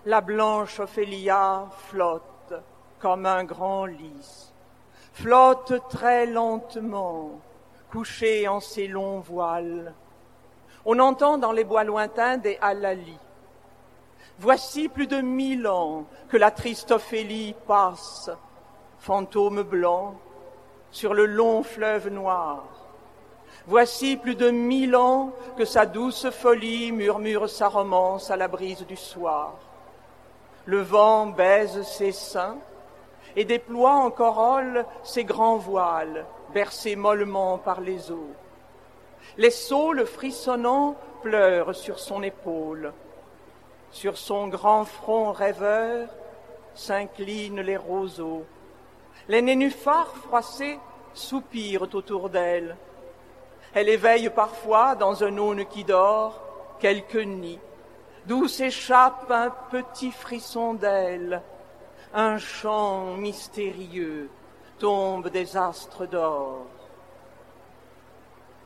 la 0.06 0.20
blanche 0.20 0.78
Ophélia 0.78 1.66
flotte 1.88 2.54
comme 3.00 3.26
un 3.26 3.42
grand 3.42 3.86
lys, 3.86 4.54
flotte 5.12 5.88
très 5.88 6.26
lentement, 6.26 7.40
couchée 7.90 8.46
en 8.46 8.60
ses 8.60 8.86
longs 8.86 9.18
voiles. 9.18 9.92
On 10.84 11.00
entend 11.00 11.36
dans 11.36 11.50
les 11.50 11.64
bois 11.64 11.82
lointains 11.82 12.36
des 12.36 12.58
halalis. 12.60 13.18
Voici 14.38 14.88
plus 14.88 15.08
de 15.08 15.20
mille 15.20 15.66
ans 15.66 16.04
que 16.28 16.36
la 16.36 16.52
triste 16.52 16.92
Ophélie 16.92 17.56
passe, 17.66 18.30
fantôme 19.00 19.64
blanc, 19.64 20.14
sur 20.92 21.12
le 21.12 21.26
long 21.26 21.64
fleuve 21.64 22.08
noir. 22.08 22.79
Voici 23.66 24.16
plus 24.16 24.34
de 24.34 24.50
mille 24.50 24.96
ans 24.96 25.32
que 25.56 25.64
sa 25.64 25.86
douce 25.86 26.30
folie 26.30 26.92
murmure 26.92 27.48
sa 27.48 27.68
romance 27.68 28.30
à 28.30 28.36
la 28.36 28.48
brise 28.48 28.86
du 28.86 28.96
soir. 28.96 29.54
Le 30.66 30.80
vent 30.80 31.26
baise 31.26 31.82
ses 31.82 32.12
seins 32.12 32.58
et 33.36 33.44
déploie 33.44 33.92
en 33.92 34.10
corolle 34.10 34.84
ses 35.02 35.24
grands 35.24 35.56
voiles, 35.56 36.26
bercés 36.52 36.96
mollement 36.96 37.58
par 37.58 37.80
les 37.80 38.10
eaux. 38.10 38.34
Les 39.36 39.50
saules 39.50 40.06
frissonnants 40.06 40.96
pleurent 41.22 41.74
sur 41.74 41.98
son 41.98 42.22
épaule. 42.22 42.92
Sur 43.92 44.16
son 44.16 44.48
grand 44.48 44.84
front 44.84 45.32
rêveur 45.32 46.08
s'inclinent 46.74 47.60
les 47.60 47.76
roseaux. 47.76 48.44
Les 49.28 49.42
nénuphars 49.42 50.16
froissés 50.16 50.78
soupirent 51.14 51.88
autour 51.94 52.30
d'elle. 52.30 52.76
Elle 53.74 53.88
éveille 53.88 54.30
parfois 54.30 54.94
dans 54.94 55.22
un 55.22 55.36
aune 55.38 55.64
qui 55.66 55.84
dort 55.84 56.40
quelques 56.80 57.14
nids, 57.16 57.60
d'où 58.26 58.48
s'échappe 58.48 59.30
un 59.30 59.50
petit 59.70 60.10
frisson 60.10 60.74
d'elle. 60.74 61.42
Un 62.12 62.38
chant 62.38 63.14
mystérieux 63.16 64.28
tombe 64.78 65.28
des 65.28 65.56
astres 65.56 66.06
d'or. 66.06 66.66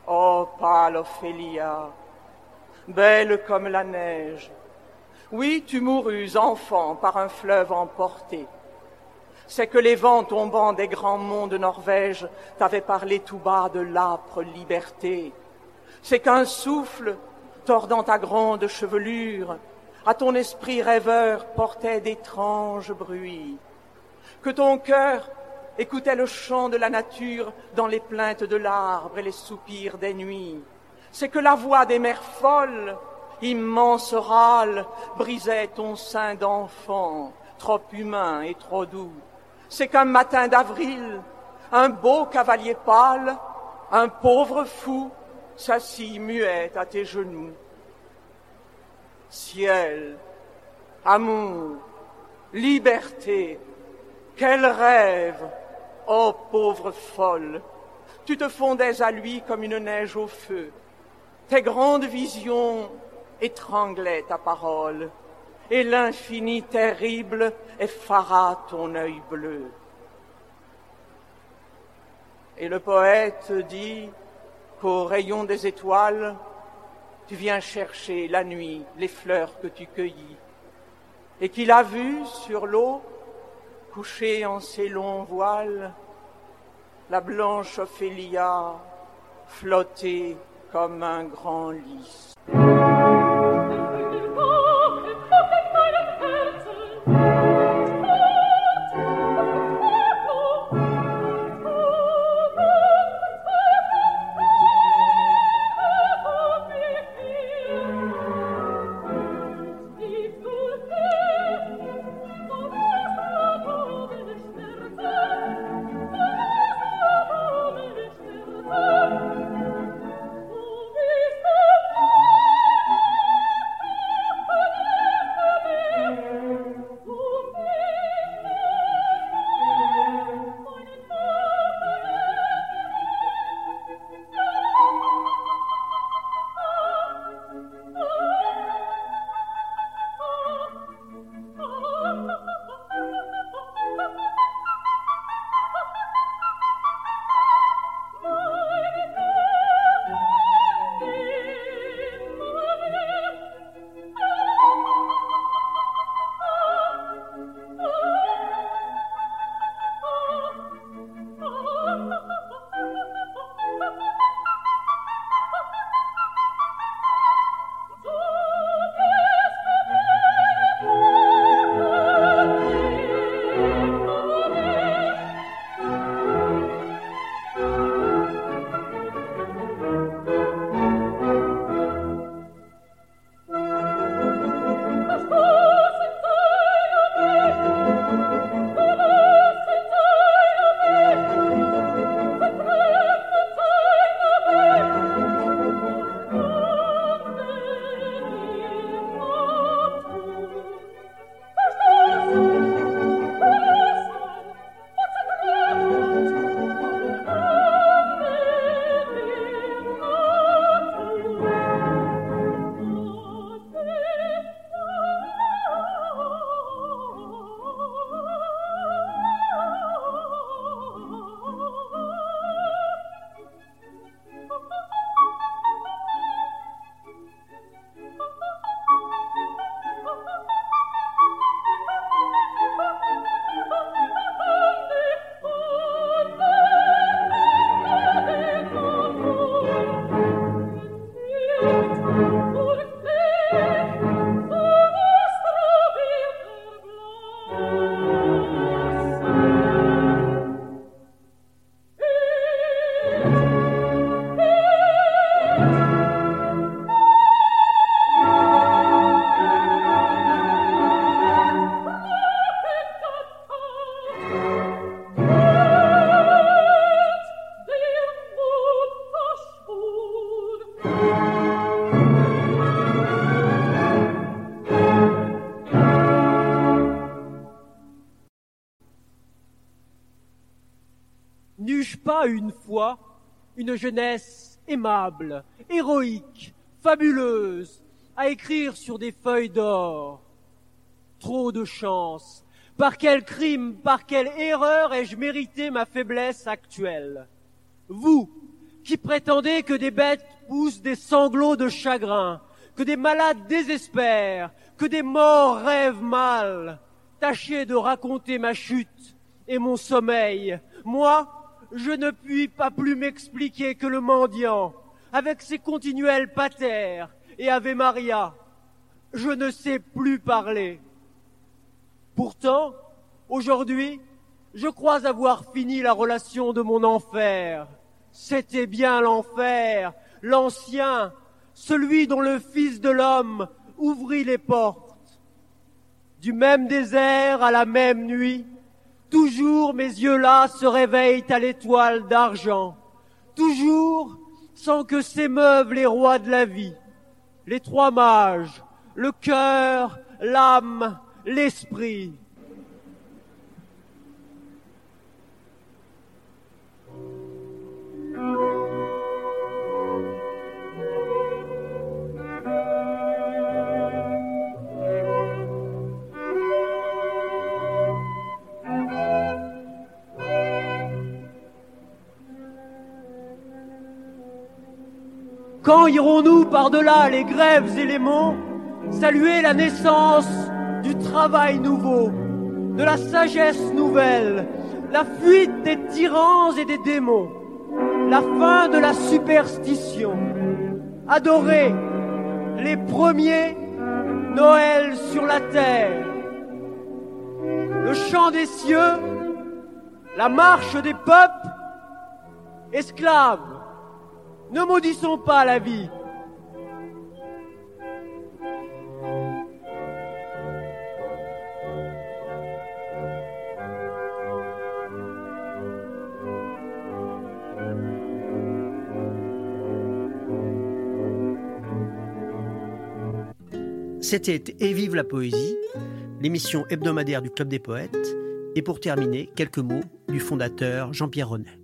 Oh, 0.07 0.49
pâle 0.59 0.97
Ophélia, 0.97 1.89
belle 2.89 3.43
comme 3.47 3.69
la 3.69 3.85
neige, 3.85 4.51
oui, 5.33 5.65
tu 5.67 5.81
mourus 5.81 6.37
enfant 6.37 6.95
par 6.95 7.17
un 7.17 7.29
fleuve 7.29 7.73
emporté. 7.73 8.47
C'est 9.47 9.67
que 9.67 9.79
les 9.79 9.95
vents 9.95 10.25
tombant 10.25 10.73
des 10.73 10.89
grands 10.89 11.19
monts 11.19 11.47
de 11.47 11.59
Norvège 11.59 12.27
t'avaient 12.59 12.81
parlé 12.81 13.21
tout 13.21 13.39
bas 13.39 13.71
de 13.73 13.81
l'âpre 13.81 14.43
liberté. 14.43 15.33
C'est 16.03 16.21
qu'un 16.21 16.45
souffle, 16.45 17.17
tordant 17.65 18.03
ta 18.03 18.19
grande 18.19 18.67
chevelure, 18.67 19.57
à 20.07 20.15
ton 20.15 20.35
esprit 20.35 20.83
rêveur 20.83 21.47
portait 21.47 22.01
d'étranges 22.01 22.93
bruits. 22.93 23.57
Que 24.43 24.51
ton 24.51 24.79
cœur 24.79 25.31
écoutait 25.79 26.15
le 26.15 26.27
chant 26.27 26.69
de 26.69 26.77
la 26.77 26.91
nature 26.91 27.53
dans 27.75 27.87
les 27.87 28.01
plaintes 28.01 28.45
de 28.45 28.57
l'arbre 28.57 29.19
et 29.19 29.23
les 29.23 29.33
soupirs 29.33 29.99
des 29.99 30.15
nuits. 30.15 30.63
C'est 31.11 31.29
que 31.29 31.39
la 31.39 31.55
voix 31.55 31.87
des 31.87 31.99
mers 31.99 32.23
folles 32.23 32.97
immense 33.43 34.15
râle 34.15 34.87
brisait 35.17 35.69
ton 35.69 35.97
sein 35.97 36.35
d'enfant, 36.35 37.33
trop 37.59 37.81
humain 37.93 38.43
et 38.43 38.55
trop 38.55 38.87
doux. 38.87 39.13
C'est 39.69 39.89
qu'un 39.89 40.05
matin 40.05 40.49
d'avril, 40.49 41.21
un 41.73 41.89
beau 41.89 42.27
cavalier 42.27 42.75
pâle, 42.75 43.37
un 43.91 44.09
pauvre 44.09 44.65
fou, 44.65 45.11
s'assit 45.57 46.21
muet 46.21 46.73
à 46.77 46.87
tes 46.87 47.05
genoux. 47.05 47.53
Ciel, 49.29 50.17
amour, 51.05 51.77
liberté, 52.53 53.59
quel 54.37 54.65
rêve, 54.65 55.49
ô 56.07 56.33
pauvre 56.51 56.93
folle, 56.93 57.61
tu 58.25 58.37
te 58.37 58.49
fondais 58.49 59.03
à 59.03 59.11
lui 59.11 59.43
comme 59.47 59.63
une 59.63 59.79
neige 59.79 60.17
au 60.17 60.27
feu. 60.27 60.71
Tes 61.49 61.63
grandes 61.63 62.05
visions 62.05 62.91
étranglait 63.41 64.25
ta 64.27 64.39
parole, 64.39 65.11
et 65.71 65.83
l'infini 65.83 66.63
terrible 66.63 67.53
effara 67.79 68.65
ton 68.69 68.95
œil 68.95 69.21
bleu. 69.31 69.71
Et 72.57 72.69
le 72.69 72.79
poète 72.79 73.53
dit 73.69 74.09
qu'au 74.81 75.05
rayon 75.05 75.45
des 75.45 75.67
étoiles, 75.67 76.37
tu 77.27 77.35
viens 77.35 77.61
chercher 77.61 78.29
la 78.29 78.45
nuit 78.45 78.85
les 78.99 79.09
fleurs 79.09 79.59
que 79.61 79.67
tu 79.67 79.87
cueillis, 79.87 80.37
et 81.41 81.49
qu'il 81.49 81.71
a 81.71 81.83
vu 81.83 82.25
sur 82.27 82.67
l'eau, 82.67 83.03
couchée 83.93 84.45
en 84.45 84.61
ses 84.61 84.89
longs 84.89 85.25
voiles, 85.25 85.93
la 87.11 87.21
blanche 87.21 87.79
Ophélia 87.79 88.75
flotter 89.47 90.37
comme 90.73 91.03
un 91.03 91.25
grand 91.25 91.71
lys. 91.71 92.35
Pas 282.05 282.27
une 282.27 282.53
fois 282.53 282.99
une 283.57 283.77
jeunesse 283.77 284.61
aimable, 284.69 285.43
héroïque, 285.71 286.55
fabuleuse, 286.83 287.83
à 288.17 288.29
écrire 288.29 288.77
sur 288.77 288.99
des 288.99 289.13
feuilles 289.13 289.51
d'or 289.51 290.21
Trop 291.19 291.53
de 291.53 291.65
chance. 291.65 292.45
Par 292.77 292.99
quel 292.99 293.25
crime, 293.25 293.77
par 293.77 294.05
quelle 294.05 294.29
erreur 294.39 294.93
ai-je 294.93 295.17
mérité 295.17 295.71
ma 295.71 295.87
faiblesse 295.87 296.47
actuelle? 296.47 297.27
Vous, 297.89 298.31
qui 298.85 298.97
prétendez 298.97 299.63
que 299.63 299.75
des 299.75 299.91
bêtes 299.91 300.27
poussent 300.49 300.83
des 300.83 300.97
sanglots 300.97 301.57
de 301.57 301.69
chagrin, 301.69 302.43
que 302.77 302.83
des 302.83 302.97
malades 302.97 303.47
désespèrent, 303.49 304.51
que 304.77 304.85
des 304.85 305.03
morts 305.03 305.57
rêvent 305.59 306.03
mal, 306.03 306.81
tâchez 307.21 307.65
de 307.65 307.75
raconter 307.75 308.39
ma 308.39 308.53
chute 308.53 309.17
et 309.49 309.59
mon 309.59 309.77
sommeil. 309.77 310.61
Moi, 310.85 311.44
je 311.75 311.91
ne 311.91 312.11
puis 312.11 312.49
pas 312.49 312.71
plus 312.71 312.95
m'expliquer 312.95 313.75
que 313.75 313.87
le 313.87 314.01
mendiant, 314.01 314.73
avec 315.13 315.43
ses 315.43 315.59
continuels 315.59 316.33
patères 316.33 317.11
et 317.39 317.51
Ave 317.51 317.75
Maria. 317.75 318.35
Je 319.13 319.31
ne 319.31 319.51
sais 319.51 319.81
plus 319.81 320.19
parler. 320.19 320.81
Pourtant, 322.15 322.75
aujourd'hui, 323.29 324.01
je 324.55 324.69
crois 324.69 325.07
avoir 325.07 325.53
fini 325.53 325.83
la 325.83 325.93
relation 325.93 326.53
de 326.53 326.63
mon 326.63 326.85
enfer. 326.85 327.67
C'était 328.13 328.67
bien 328.67 329.01
l'enfer, 329.01 329.93
l'ancien, 330.23 331.13
celui 331.55 332.07
dont 332.07 332.21
le 332.21 332.39
Fils 332.39 332.81
de 332.81 332.91
l'homme 332.91 333.49
ouvrit 333.79 334.23
les 334.23 334.39
portes. 334.39 335.19
Du 336.21 336.33
même 336.33 336.69
désert 336.69 337.43
à 337.43 337.51
la 337.51 337.67
même 337.67 338.07
nuit, 338.07 338.47
toujours 339.15 339.75
mes 339.75 339.85
yeux 339.85 340.17
là 340.17 340.49
se 340.49 340.67
réveillent 340.67 341.25
à 341.29 341.39
l'étoile 341.39 342.09
d'argent, 342.09 342.77
toujours 343.37 344.19
sans 344.55 344.83
que 344.83 345.03
s'émeuvent 345.03 345.73
les 345.73 345.87
rois 345.87 346.19
de 346.19 346.29
la 346.29 346.45
vie, 346.45 346.75
les 347.47 347.61
trois 347.61 347.93
mages, 347.93 348.65
le 348.97 349.13
cœur, 349.13 350.01
l'âme, 350.21 350.99
l'esprit. 351.25 352.13
Quand 375.65 375.87
irons-nous 375.87 376.45
par-delà 376.45 377.09
les 377.09 377.25
grèves 377.25 377.79
et 377.79 377.87
les 377.87 377.99
monts 377.99 378.37
saluer 378.91 379.41
la 379.41 379.55
naissance 379.55 380.29
du 380.83 380.95
travail 380.99 381.59
nouveau, 381.59 382.11
de 382.77 382.85
la 382.85 382.99
sagesse 382.99 383.73
nouvelle, 383.73 384.47
la 384.93 385.05
fuite 385.05 385.63
des 385.63 385.79
tyrans 385.87 386.55
et 386.55 386.67
des 386.67 386.77
démons, 386.85 387.31
la 388.11 388.21
fin 388.21 388.69
de 388.69 388.77
la 388.77 388.93
superstition, 388.93 390.15
adorer 391.09 391.75
les 392.59 392.77
premiers 392.77 393.57
Noël 394.35 394.97
sur 395.13 395.25
la 395.25 395.41
terre, 395.41 396.05
le 397.85 397.95
chant 397.95 398.31
des 398.31 398.47
cieux, 398.47 398.99
la 400.19 400.29
marche 400.29 400.75
des 400.83 400.93
peuples, 400.93 401.49
esclaves, 402.73 403.54
ne 404.53 404.63
maudissons 404.63 405.19
pas 405.19 405.45
la 405.45 405.59
vie. 405.59 405.89
C'était 424.01 424.55
Et 424.61 424.75
vive 424.75 424.95
la 424.95 425.03
poésie, 425.03 425.57
l'émission 426.21 426.65
hebdomadaire 426.69 427.23
du 427.23 427.31
Club 427.31 427.49
des 427.49 427.59
poètes. 427.59 427.97
Et 428.55 428.63
pour 428.63 428.79
terminer, 428.79 429.31
quelques 429.35 429.59
mots 429.59 429.81
du 430.09 430.21
fondateur 430.21 430.93
Jean-Pierre 430.93 431.31
Renet. 431.31 431.64